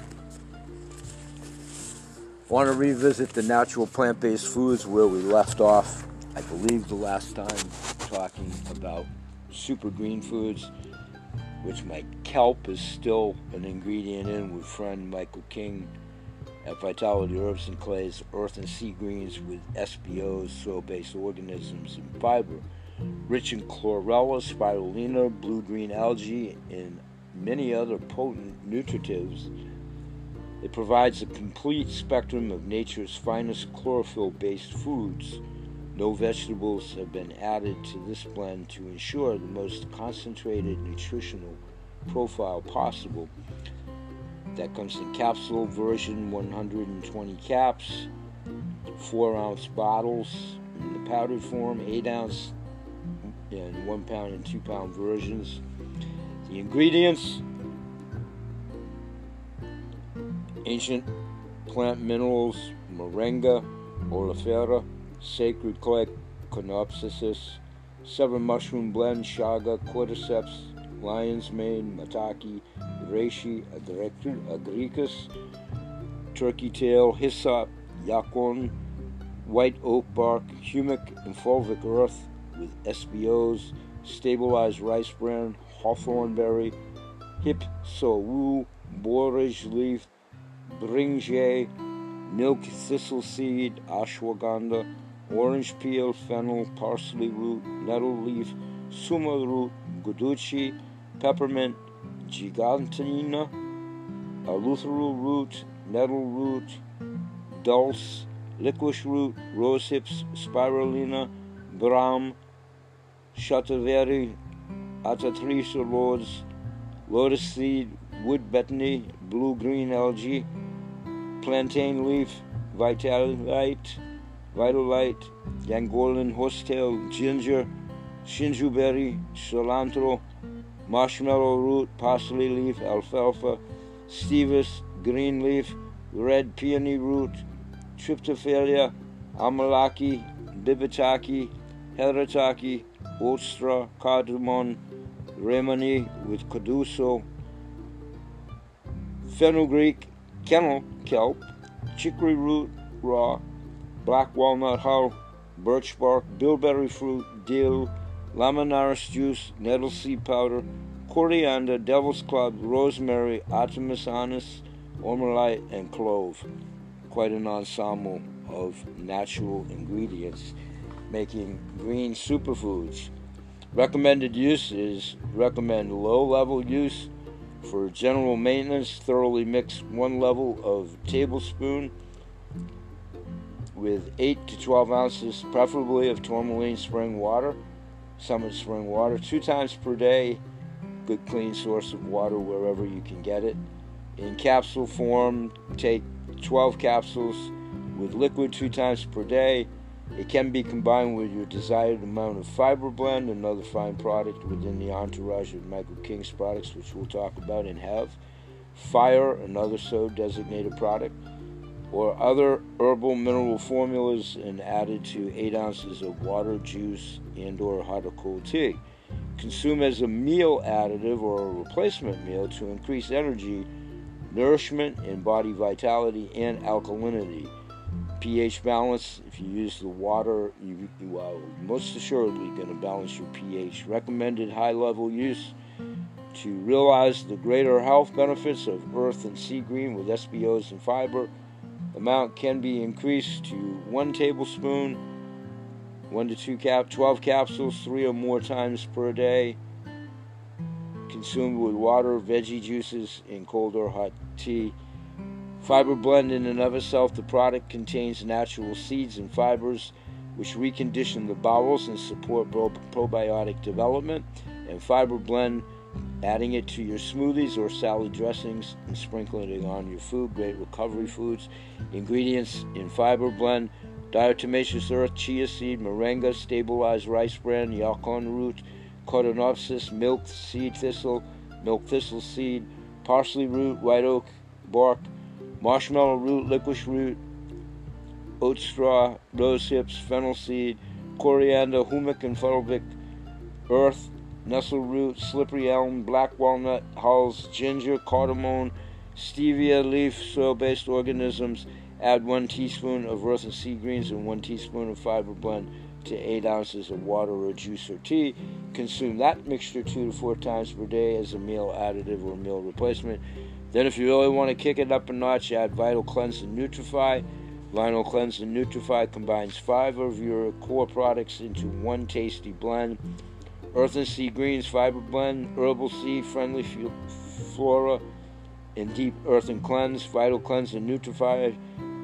Want 2.49 2.67
to 2.71 2.73
revisit 2.73 3.35
the 3.35 3.43
natural 3.43 3.87
plant 3.87 4.21
based 4.21 4.47
foods 4.47 4.87
where 4.87 5.07
we 5.07 5.19
left 5.19 5.61
off, 5.61 6.07
I 6.35 6.41
believe, 6.41 6.89
the 6.89 6.95
last 6.95 7.37
time 7.37 7.69
talking 7.99 8.51
about 8.71 9.05
super 9.51 9.91
green 9.91 10.23
foods, 10.23 10.71
which 11.63 11.85
my 11.85 12.03
kelp 12.25 12.67
is 12.71 12.81
still 12.81 13.37
an 13.53 13.67
ingredient 13.67 14.31
in 14.31 14.57
with 14.57 14.65
friend 14.65 15.11
Michael 15.11 15.45
King 15.51 15.87
at 16.65 16.81
Vitality 16.81 17.39
Herbs 17.39 17.69
and 17.69 17.79
Clays, 17.79 18.25
Earth 18.33 18.57
and 18.57 18.67
Sea 18.67 18.93
Greens 18.93 19.39
with 19.41 19.61
SBOs, 19.75 20.49
soil 20.49 20.81
based 20.81 21.15
organisms, 21.15 21.97
and 21.97 22.19
fiber, 22.19 22.61
rich 23.29 23.53
in 23.53 23.61
chlorella, 23.69 24.41
spirulina, 24.41 25.29
blue 25.43 25.61
green 25.61 25.93
algae, 25.93 26.57
and 26.71 26.99
many 27.35 27.75
other 27.75 27.99
potent 27.99 28.71
nutritives. 28.71 29.68
It 30.61 30.73
provides 30.73 31.23
a 31.23 31.27
complete 31.27 31.89
spectrum 31.89 32.51
of 32.51 32.67
nature's 32.67 33.15
finest 33.17 33.73
chlorophyll 33.73 34.33
based 34.33 34.73
foods. 34.73 35.41
No 35.95 36.13
vegetables 36.13 36.95
have 36.95 37.13
been 37.13 37.33
added 37.33 37.77
to 37.85 38.05
this 38.07 38.25
blend 38.25 38.69
to 38.71 38.89
ensure 38.89 39.39
the 39.39 39.47
most 39.47 39.91
concentrated 39.93 40.79
nutritional 40.81 41.57
profile 42.09 42.61
possible. 42.61 43.29
That 44.57 44.75
comes 44.75 44.97
in 44.97 45.13
capsule 45.15 45.67
version 45.67 46.33
120 46.33 47.37
caps, 47.37 48.09
4 48.97 49.37
ounce 49.37 49.69
bottles 49.69 50.57
in 50.81 50.93
the 50.93 51.11
powdered 51.11 51.43
form, 51.43 51.81
8 51.87 52.07
ounce 52.09 52.53
and 53.53 53.87
1 53.87 54.05
pound 54.05 54.35
and 54.35 54.45
2 54.45 54.61
pound 54.61 54.93
versions. 54.95 55.61
The 56.49 56.59
ingredients 56.59 57.43
ancient 60.69 61.03
plant 61.67 61.99
minerals, 62.01 62.73
moringa, 62.95 63.65
oleifera, 64.11 64.85
sacred 65.21 65.81
clay, 65.81 66.07
codonopsis, 66.51 67.53
seven 68.05 68.43
mushroom 68.43 68.93
blend, 68.93 69.25
chaga, 69.25 69.79
cordyceps, 69.93 70.55
lion's 71.01 71.51
mane, 71.51 71.97
maitake, 71.99 72.61
reishi, 73.11 73.65
agaricus, 73.75 75.15
turkey 76.35 76.69
tail, 76.69 77.13
hyssop, 77.13 77.69
yacon, 78.05 78.71
white 79.47 79.77
oak 79.83 80.05
bark, 80.15 80.43
humic 80.63 81.03
and 81.25 81.35
fulvic 81.35 81.83
earth 81.87 82.29
with 82.59 82.85
SBOs, 82.85 83.73
stabilized 84.05 84.81
rice 84.81 85.11
bran, 85.11 85.57
hawthorn 85.79 86.35
berry, 86.35 86.73
hip 87.43 87.65
so 87.85 88.19
woo, 88.19 88.67
borage 89.03 89.65
leaf, 89.65 90.07
brinjay, 90.81 91.69
milk 92.33 92.63
thistle 92.63 93.23
seed, 93.23 93.81
ashwagandha, 93.89 94.87
orange 95.35 95.79
peel, 95.79 96.13
fennel, 96.13 96.67
parsley 96.77 97.29
root, 97.29 97.65
nettle 97.67 98.17
leaf, 98.23 98.55
suma 98.91 99.31
root, 99.31 99.73
guduchi, 100.03 100.79
peppermint, 101.21 101.77
gigartina, 102.29 103.49
eleuthero 104.47 105.13
root, 105.23 105.65
nettle 105.91 106.25
root, 106.25 106.79
dulse, 107.63 108.27
licorice 108.61 109.05
root, 109.05 109.35
rose 109.55 109.89
hips, 109.89 110.25
spirulina, 110.35 111.29
brahm, 111.79 112.35
shatavari, 113.37 114.35
atatrice 115.05 115.75
lords, 115.75 116.45
lotus 117.09 117.41
seed, 117.41 117.98
wood 118.25 118.51
betony, 118.51 119.05
blue 119.23 119.55
green 119.55 119.93
algae, 119.93 120.45
plantain 121.43 122.05
leaf, 122.07 122.31
vitalite, 122.77 123.99
vitalite, 124.57 125.25
Angolan 125.69 126.33
horsetail, 126.33 127.09
ginger, 127.11 127.67
shinju 128.25 128.75
berry, 128.75 129.19
cilantro, 129.35 130.21
marshmallow 130.89 131.57
root, 131.57 131.89
parsley 131.99 132.49
leaf, 132.49 132.81
alfalfa, 132.83 133.59
stevus, 134.09 134.83
green 135.03 135.43
leaf, 135.43 135.75
red 136.13 136.57
peony 136.57 136.97
root, 136.97 137.31
tryptophalia, 137.99 138.93
amalaki, 139.37 140.25
bibhitaki, 140.65 141.51
haritaki, 141.99 142.83
ostra, 143.21 143.89
cardamom, 144.01 144.77
remini 145.39 146.09
with 146.27 146.49
caduso, 146.49 147.23
fenugreek, 149.39 150.09
kennel 150.47 150.83
kelp, 151.05 151.41
chicory 151.97 152.35
root 152.35 152.69
raw, 153.03 153.39
black 154.05 154.35
walnut 154.35 154.81
hull, 154.81 155.15
birch 155.59 155.97
bark, 155.97 156.25
bilberry 156.39 156.89
fruit, 156.89 157.25
dill, 157.47 157.89
laminaris 158.35 159.09
juice, 159.09 159.53
nettle 159.61 159.91
seed 159.91 160.25
powder, 160.25 160.65
coriander, 161.09 161.79
devil's 161.79 162.23
club, 162.23 162.53
rosemary, 162.59 163.41
artemis 163.49 164.09
anise, 164.09 164.61
ormolite, 165.03 165.63
and 165.73 165.93
clove. 165.93 166.45
Quite 167.09 167.31
an 167.31 167.47
ensemble 167.47 168.21
of 168.49 168.75
natural 168.99 169.65
ingredients 169.71 170.53
making 171.13 171.61
green 171.79 172.13
superfoods. 172.13 173.11
Recommended 173.73 174.35
use 174.35 174.73
is 174.73 175.15
recommend 175.33 175.93
low 175.93 176.25
level 176.25 176.65
use 176.67 177.09
for 177.71 177.89
general 177.91 178.37
maintenance, 178.37 178.99
thoroughly 178.99 179.45
mix 179.45 179.83
one 179.83 180.21
level 180.21 180.59
of 180.63 180.97
tablespoon 181.07 181.91
with 183.75 184.11
8 184.19 184.47
to 184.49 184.59
12 184.59 184.93
ounces, 184.93 185.45
preferably 185.53 186.09
of 186.09 186.23
tourmaline 186.23 186.77
spring 186.77 187.19
water, 187.19 187.55
summit 188.19 188.55
spring 188.55 188.87
water, 188.87 189.19
two 189.19 189.41
times 189.41 189.75
per 189.75 189.95
day. 189.95 190.39
Good 191.07 191.25
clean 191.27 191.55
source 191.55 191.93
of 191.93 192.05
water 192.07 192.39
wherever 192.39 192.85
you 192.85 193.01
can 193.01 193.23
get 193.23 193.45
it. 193.45 193.57
In 194.19 194.37
capsule 194.37 194.87
form, 194.87 195.53
take 195.77 196.03
12 196.43 196.79
capsules 196.79 197.51
with 197.97 198.15
liquid 198.15 198.53
two 198.53 198.69
times 198.69 199.05
per 199.05 199.25
day 199.25 199.67
it 200.17 200.29
can 200.29 200.51
be 200.51 200.63
combined 200.63 201.17
with 201.17 201.33
your 201.33 201.45
desired 201.47 202.03
amount 202.03 202.39
of 202.39 202.47
fiber 202.47 202.91
blend, 202.91 203.29
another 203.29 203.63
fine 203.63 203.95
product 203.95 204.45
within 204.45 204.79
the 204.79 204.91
entourage 204.91 205.55
of 205.55 205.67
Michael 205.67 205.97
King's 205.97 206.31
products, 206.31 206.75
which 206.75 206.95
we'll 206.95 207.07
talk 207.07 207.37
about 207.37 207.67
and 207.67 207.79
have. 207.79 208.11
Fire, 208.75 209.35
another 209.35 209.79
so 209.79 210.09
designated 210.09 210.77
product, 210.77 211.15
or 211.93 212.17
other 212.21 212.63
herbal 212.81 213.15
mineral 213.15 213.59
formulas, 213.59 214.37
and 214.37 214.61
added 214.61 215.05
to 215.05 215.33
8 215.35 215.55
ounces 215.55 216.03
of 216.03 216.23
water, 216.23 216.59
juice, 216.59 217.21
and/or 217.37 217.83
hot 217.83 218.05
or 218.05 218.13
cold 218.13 218.45
tea. 218.45 218.77
Consume 219.37 219.83
as 219.83 220.03
a 220.03 220.09
meal 220.09 220.61
additive 220.63 221.23
or 221.23 221.43
a 221.43 221.51
replacement 221.51 222.25
meal 222.27 222.49
to 222.49 222.67
increase 222.67 223.11
energy, 223.11 223.67
nourishment, 224.33 224.99
and 224.99 225.25
body 225.25 225.53
vitality 225.53 226.31
and 226.35 226.61
alkalinity 226.63 227.49
pH 228.21 228.63
balance. 228.63 229.21
If 229.27 229.41
you 229.41 229.49
use 229.49 229.79
the 229.79 229.89
water, 229.89 230.53
you, 230.63 230.89
you 231.01 231.19
are 231.19 231.37
most 231.63 231.97
assuredly 231.97 232.49
going 232.57 232.69
to 232.69 232.75
balance 232.75 233.19
your 233.19 233.29
pH. 233.29 233.87
Recommended 233.87 234.51
high 234.51 234.73
level 234.73 235.11
use 235.11 235.55
to 236.35 236.53
realize 236.61 237.25
the 237.25 237.37
greater 237.37 237.81
health 237.81 238.15
benefits 238.15 238.67
of 238.67 238.97
earth 238.97 239.25
and 239.25 239.39
sea 239.39 239.61
green 239.61 239.95
with 239.95 240.07
SBOs 240.07 240.71
and 240.71 240.83
fiber. 240.83 241.29
Amount 241.97 242.37
can 242.37 242.61
be 242.61 242.83
increased 242.83 243.45
to 243.47 243.57
one 243.89 244.13
tablespoon, 244.13 244.97
one 246.11 246.29
to 246.29 246.37
two 246.37 246.57
cap, 246.57 246.91
12 246.91 247.21
capsules, 247.21 247.83
three 247.83 248.07
or 248.07 248.13
more 248.13 248.41
times 248.41 248.87
per 248.95 249.13
day. 249.13 249.57
Consumed 251.09 251.59
with 251.59 251.75
water, 251.75 252.21
veggie 252.21 252.63
juices, 252.63 253.23
and 253.29 253.47
cold 253.47 253.75
or 253.75 253.91
hot 253.91 254.13
tea. 254.37 254.73
Fiber 255.69 255.95
blend 255.95 256.33
in 256.33 256.47
and 256.47 256.61
of 256.61 256.75
itself, 256.75 257.13
the 257.13 257.23
product 257.23 257.69
contains 257.69 258.25
natural 258.25 258.75
seeds 258.75 259.19
and 259.19 259.31
fibers 259.31 259.93
which 260.37 260.57
recondition 260.57 261.27
the 261.27 261.35
bowels 261.35 261.89
and 261.89 262.01
support 262.01 262.51
probiotic 262.51 263.61
development. 263.61 264.25
And 264.71 264.83
fiber 264.83 265.19
blend, 265.19 265.63
adding 266.23 266.55
it 266.55 266.67
to 266.69 266.83
your 266.83 266.97
smoothies 266.97 267.59
or 267.59 267.69
salad 267.69 268.13
dressings 268.13 268.77
and 268.87 268.97
sprinkling 268.97 269.51
it 269.51 269.63
on 269.67 269.91
your 269.91 270.01
food. 270.01 270.35
Great 270.35 270.57
recovery 270.57 271.07
foods. 271.07 271.51
Ingredients 271.93 272.65
in 272.75 272.89
fiber 272.89 273.31
blend 273.31 273.69
diatomaceous 274.11 274.91
earth, 274.91 275.15
chia 275.15 275.47
seed, 275.47 275.81
moringa, 275.81 276.35
stabilized 276.35 277.07
rice 277.07 277.37
bran, 277.37 277.75
yacon 277.75 278.25
root, 278.25 278.63
codonopsis, 279.07 279.93
milk 279.93 280.27
seed 280.27 280.75
thistle, 280.75 281.23
milk 281.63 281.87
thistle 281.87 282.23
seed, 282.23 282.65
parsley 283.05 283.47
root, 283.47 283.79
white 283.83 284.05
oak 284.05 284.25
bark, 284.69 284.99
marshmallow 285.61 286.17
root, 286.17 286.47
licorice 286.47 286.87
root, 286.87 287.17
oat 288.41 288.59
straw, 288.59 289.17
rose 289.33 289.69
hips, 289.69 289.97
fennel 289.97 290.35
seed, 290.35 290.79
coriander, 291.19 291.83
humic 291.85 292.23
and 292.23 292.37
fulvic 292.37 292.83
earth, 293.71 294.11
nettle 294.47 294.81
root, 294.81 295.19
slippery 295.19 295.71
elm, 295.71 296.03
black 296.03 296.39
walnut 296.39 296.83
hulls, 296.97 297.49
ginger, 297.53 297.99
cardamom, 297.99 298.71
stevia 299.17 299.89
leaf, 299.89 300.17
soil-based 300.17 300.89
organisms. 300.89 301.67
Add 302.01 302.25
one 302.25 302.47
teaspoon 302.47 303.07
of 303.07 303.27
earth 303.27 303.43
and 303.43 303.53
sea 303.53 303.75
greens 303.75 304.13
and 304.13 304.25
one 304.25 304.41
teaspoon 304.41 304.89
of 304.89 304.99
fiber 305.01 305.33
blend 305.33 305.69
to 306.05 306.15
eight 306.17 306.47
ounces 306.47 306.91
of 306.91 307.03
water 307.03 307.33
or 307.33 307.53
juice 307.53 307.91
or 307.91 307.99
tea. 307.99 308.37
Consume 308.73 309.19
that 309.19 309.47
mixture 309.49 309.83
two 309.83 310.13
to 310.13 310.13
four 310.13 310.37
times 310.37 310.73
per 310.73 310.87
day 310.87 311.17
as 311.17 311.35
a 311.35 311.39
meal 311.39 311.75
additive 311.77 312.25
or 312.25 312.37
meal 312.37 312.61
replacement. 312.63 313.21
Then, 313.71 313.87
if 313.87 313.99
you 313.99 314.07
really 314.07 314.29
want 314.29 314.49
to 314.49 314.55
kick 314.55 314.79
it 314.79 314.91
up 314.91 315.11
a 315.11 315.13
notch, 315.13 315.53
add 315.53 315.75
Vital 315.75 316.03
Cleanse 316.03 316.43
and 316.43 316.57
Nutrify. 316.59 317.23
Vital 317.73 318.03
Cleanse 318.03 318.41
and 318.41 318.57
Nutrify 318.57 319.13
combines 319.13 319.59
five 319.59 319.99
of 319.99 320.19
your 320.19 320.53
core 320.53 320.87
products 320.87 321.41
into 321.41 321.67
one 321.67 322.07
tasty 322.07 322.53
blend. 322.53 322.97
Earth 323.75 323.97
and 323.97 324.09
Sea 324.09 324.31
Greens 324.31 324.67
Fiber 324.67 325.01
Blend, 325.01 325.55
Herbal 325.55 325.91
Sea 325.91 326.23
Friendly 326.23 326.65
Flora, 327.55 328.01
and 328.77 328.95
Deep 328.95 329.15
Earth 329.27 329.51
and 329.51 329.63
Cleanse. 329.63 330.05
Vital 330.07 330.41
Cleanse 330.41 330.73
and 330.73 330.89
Nutrify 330.89 331.55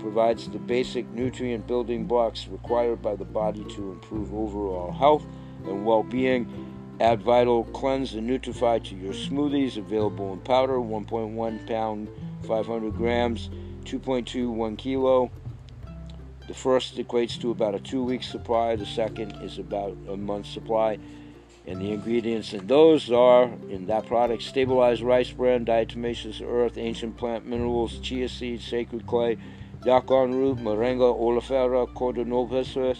provides 0.00 0.46
the 0.50 0.58
basic 0.58 1.08
nutrient 1.12 1.66
building 1.66 2.04
blocks 2.04 2.46
required 2.48 3.00
by 3.00 3.16
the 3.16 3.24
body 3.24 3.64
to 3.74 3.92
improve 3.92 4.34
overall 4.34 4.92
health 4.92 5.24
and 5.64 5.86
well 5.86 6.02
being. 6.02 6.73
Add 7.00 7.22
Vital 7.22 7.64
Cleanse 7.64 8.14
and 8.14 8.28
Nutrify 8.30 8.82
to 8.84 8.94
your 8.94 9.12
smoothies, 9.12 9.76
available 9.76 10.32
in 10.32 10.40
powder, 10.40 10.74
1.1 10.74 11.66
pound, 11.66 12.08
500 12.46 12.94
grams, 12.94 13.50
2.2, 13.84 14.48
1 14.48 14.76
kilo. 14.76 15.30
The 16.46 16.54
first 16.54 16.96
equates 16.96 17.40
to 17.40 17.50
about 17.50 17.74
a 17.74 17.80
two 17.80 18.04
week 18.04 18.22
supply, 18.22 18.76
the 18.76 18.86
second 18.86 19.32
is 19.42 19.58
about 19.58 19.96
a 20.08 20.16
month 20.16 20.46
supply. 20.46 20.98
And 21.66 21.80
the 21.80 21.92
ingredients 21.92 22.52
in 22.52 22.66
those 22.66 23.10
are 23.10 23.44
in 23.70 23.86
that 23.86 24.06
product 24.06 24.42
stabilized 24.42 25.00
rice 25.00 25.30
bran, 25.30 25.64
diatomaceous 25.64 26.46
earth, 26.46 26.76
ancient 26.76 27.16
plant 27.16 27.46
minerals, 27.46 27.98
chia 28.00 28.28
seeds, 28.28 28.66
sacred 28.66 29.06
clay, 29.06 29.38
Yacon 29.80 30.32
root, 30.32 30.58
Moringa 30.58 31.12
oleifera, 31.18 31.92
Cordynoposis, 31.94 32.98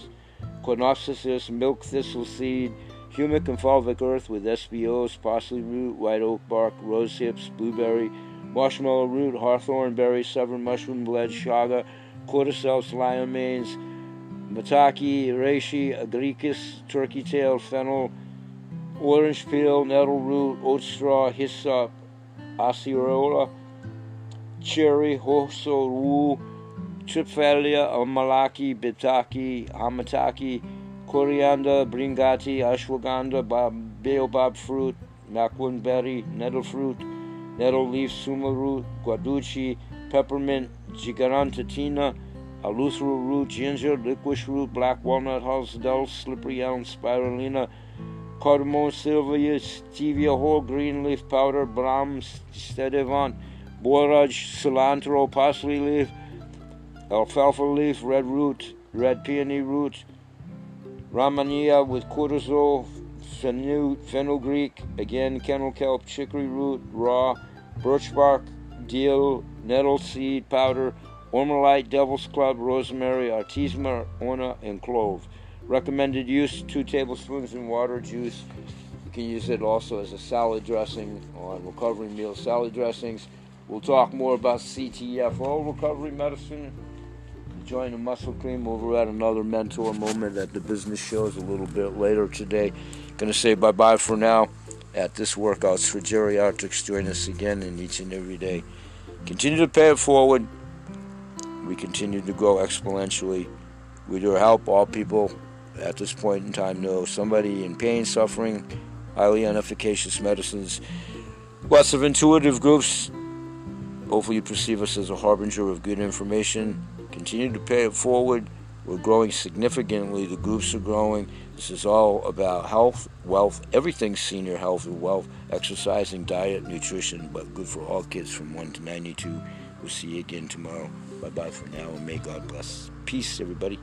Cornopsis, 0.62 1.50
milk 1.50 1.84
thistle 1.84 2.24
seed, 2.24 2.72
humic 3.14 3.46
and 3.48 3.58
fulvic 3.58 4.02
earth 4.02 4.28
with 4.28 4.44
SBOs, 4.44 5.20
parsley 5.22 5.62
root, 5.62 5.96
white 5.96 6.20
oak 6.20 6.40
bark, 6.48 6.74
rose 6.82 7.16
hips, 7.16 7.48
blueberry, 7.56 8.08
marshmallow 8.52 9.06
root, 9.06 9.36
hawthorn 9.36 9.94
berry, 9.94 10.24
severed 10.24 10.58
mushroom 10.58 11.04
blend, 11.04 11.30
chaga, 11.30 11.84
cordyceps, 12.26 12.90
liamanes, 12.92 13.76
maitake, 14.52 15.28
reishi, 15.28 15.96
agaricus, 15.96 16.86
turkey 16.88 17.22
tail, 17.22 17.58
fennel, 17.58 18.10
orange 19.00 19.48
peel, 19.48 19.84
nettle 19.84 20.20
root, 20.20 20.58
oat 20.64 20.82
straw, 20.82 21.30
hyssop, 21.30 21.92
acerola, 22.58 23.48
cherry, 24.60 25.16
hoso, 25.16 25.86
woo, 25.88 26.40
Triphalia, 27.06 27.92
Amalaki, 27.92 28.74
Bitaki, 28.74 29.70
Hamataki, 29.70 30.62
Coriander, 31.14 31.86
Bringati, 31.86 32.58
Ashwagandha, 32.58 33.46
Baobab 34.02 34.56
fruit, 34.56 34.96
Maquin 35.30 35.80
berry, 35.80 36.22
nettle 36.22 36.64
fruit, 36.64 36.98
nettle 37.56 37.88
leaf, 37.88 38.10
suma 38.10 38.50
root, 38.50 38.84
guduchi, 39.04 39.78
peppermint, 40.10 40.68
gigantatina, 40.94 42.16
eleuthero 42.64 43.28
root, 43.28 43.46
ginger, 43.46 43.96
licorice 43.96 44.48
root, 44.48 44.72
black 44.72 45.04
walnut 45.04 45.44
dull, 45.80 46.08
slippery 46.08 46.60
elm, 46.64 46.84
spirulina, 46.84 47.68
cardamom, 48.40 48.90
sylvia, 48.90 49.60
stevia 49.60 50.36
whole, 50.36 50.62
green 50.62 51.04
leaf 51.04 51.28
powder, 51.28 51.64
brahms, 51.64 52.40
stedivant, 52.52 53.36
borage, 53.84 54.56
cilantro, 54.60 55.30
parsley 55.30 55.78
leaf, 55.78 56.08
alfalfa 57.12 57.62
leaf, 57.62 58.00
red 58.02 58.24
root, 58.24 58.74
red 58.92 59.22
peony 59.22 59.60
root, 59.60 60.04
rehmannia 61.14 61.86
with 61.86 62.04
cortisol, 62.06 62.84
fenugreek, 64.10 64.82
again 64.98 65.38
kennel 65.38 65.70
kelp, 65.70 66.04
chicory 66.04 66.48
root, 66.48 66.82
raw, 66.90 67.34
birch 67.84 68.12
bark, 68.12 68.42
dill, 68.88 69.44
nettle 69.62 69.98
seed 69.98 70.48
powder, 70.48 70.92
ormolite, 71.32 71.88
devil's 71.88 72.26
club, 72.26 72.58
rosemary, 72.58 73.30
artemisia, 73.30 74.04
orna, 74.18 74.56
and 74.60 74.82
clove. 74.82 75.28
Recommended 75.68 76.28
use 76.28 76.62
2 76.62 76.82
tablespoons 76.82 77.54
in 77.54 77.68
water 77.68 78.00
juice. 78.00 78.42
You 79.04 79.10
can 79.12 79.22
use 79.22 79.48
it 79.50 79.62
also 79.62 80.00
as 80.00 80.12
a 80.12 80.18
salad 80.18 80.64
dressing 80.64 81.22
on 81.36 81.64
recovery 81.64 82.08
meal 82.08 82.34
salad 82.34 82.74
dressings. 82.74 83.28
We'll 83.68 83.80
talk 83.80 84.12
more 84.12 84.34
about 84.34 84.58
CTFO 84.58 85.74
recovery 85.74 86.10
medicine 86.10 86.72
join 87.64 87.92
the 87.92 87.98
muscle 87.98 88.34
cream 88.34 88.68
over 88.68 88.94
at 88.96 89.08
another 89.08 89.42
mentor 89.42 89.94
moment 89.94 90.36
at 90.36 90.52
the 90.52 90.60
business 90.60 91.00
shows 91.00 91.36
a 91.36 91.40
little 91.40 91.66
bit 91.66 91.96
later 91.96 92.28
today. 92.28 92.70
Gonna 93.16 93.32
say 93.32 93.54
bye 93.54 93.72
bye 93.72 93.96
for 93.96 94.18
now 94.18 94.50
at 94.94 95.14
this 95.14 95.34
workouts 95.34 95.88
for 95.88 95.98
geriatrics. 96.00 96.84
Join 96.84 97.06
us 97.06 97.26
again 97.26 97.62
in 97.62 97.78
each 97.78 98.00
and 98.00 98.12
every 98.12 98.36
day. 98.36 98.62
Continue 99.24 99.58
to 99.58 99.68
pay 99.68 99.90
it 99.90 99.98
forward. 99.98 100.46
We 101.66 101.74
continue 101.74 102.20
to 102.20 102.32
grow 102.34 102.56
exponentially. 102.56 103.48
With 104.08 104.22
your 104.22 104.38
help, 104.38 104.68
all 104.68 104.84
people 104.84 105.32
at 105.80 105.96
this 105.96 106.12
point 106.12 106.44
in 106.44 106.52
time 106.52 106.82
know 106.82 107.06
somebody 107.06 107.64
in 107.64 107.76
pain, 107.76 108.04
suffering, 108.04 108.66
highly 109.14 109.44
inefficacious 109.44 110.20
medicines, 110.20 110.82
lots 111.70 111.94
of 111.94 112.02
intuitive 112.02 112.60
groups. 112.60 113.10
Hopefully, 114.10 114.36
you 114.36 114.42
perceive 114.42 114.82
us 114.82 114.98
as 114.98 115.08
a 115.08 115.16
harbinger 115.16 115.70
of 115.70 115.82
good 115.82 115.98
information 115.98 116.86
Continue 117.24 117.54
to 117.54 117.58
pay 117.58 117.84
it 117.86 117.94
forward. 117.94 118.50
We're 118.84 118.98
growing 118.98 119.30
significantly. 119.30 120.26
The 120.26 120.36
groups 120.36 120.74
are 120.74 120.78
growing. 120.78 121.26
This 121.56 121.70
is 121.70 121.86
all 121.86 122.22
about 122.26 122.66
health, 122.66 123.08
wealth, 123.24 123.62
everything 123.72 124.14
senior 124.14 124.58
health 124.58 124.84
and 124.84 125.00
wealth, 125.00 125.26
exercising, 125.48 126.24
diet, 126.24 126.68
nutrition, 126.68 127.30
but 127.32 127.54
good 127.54 127.66
for 127.66 127.80
all 127.80 128.02
kids 128.02 128.30
from 128.30 128.52
1 128.52 128.72
to 128.72 128.82
92. 128.82 129.40
We'll 129.80 129.88
see 129.88 130.08
you 130.08 130.20
again 130.20 130.48
tomorrow. 130.48 130.90
Bye 131.22 131.30
bye 131.30 131.50
for 131.50 131.66
now, 131.70 131.88
and 131.88 132.04
may 132.04 132.18
God 132.18 132.46
bless. 132.46 132.90
Peace, 133.06 133.40
everybody. 133.40 133.78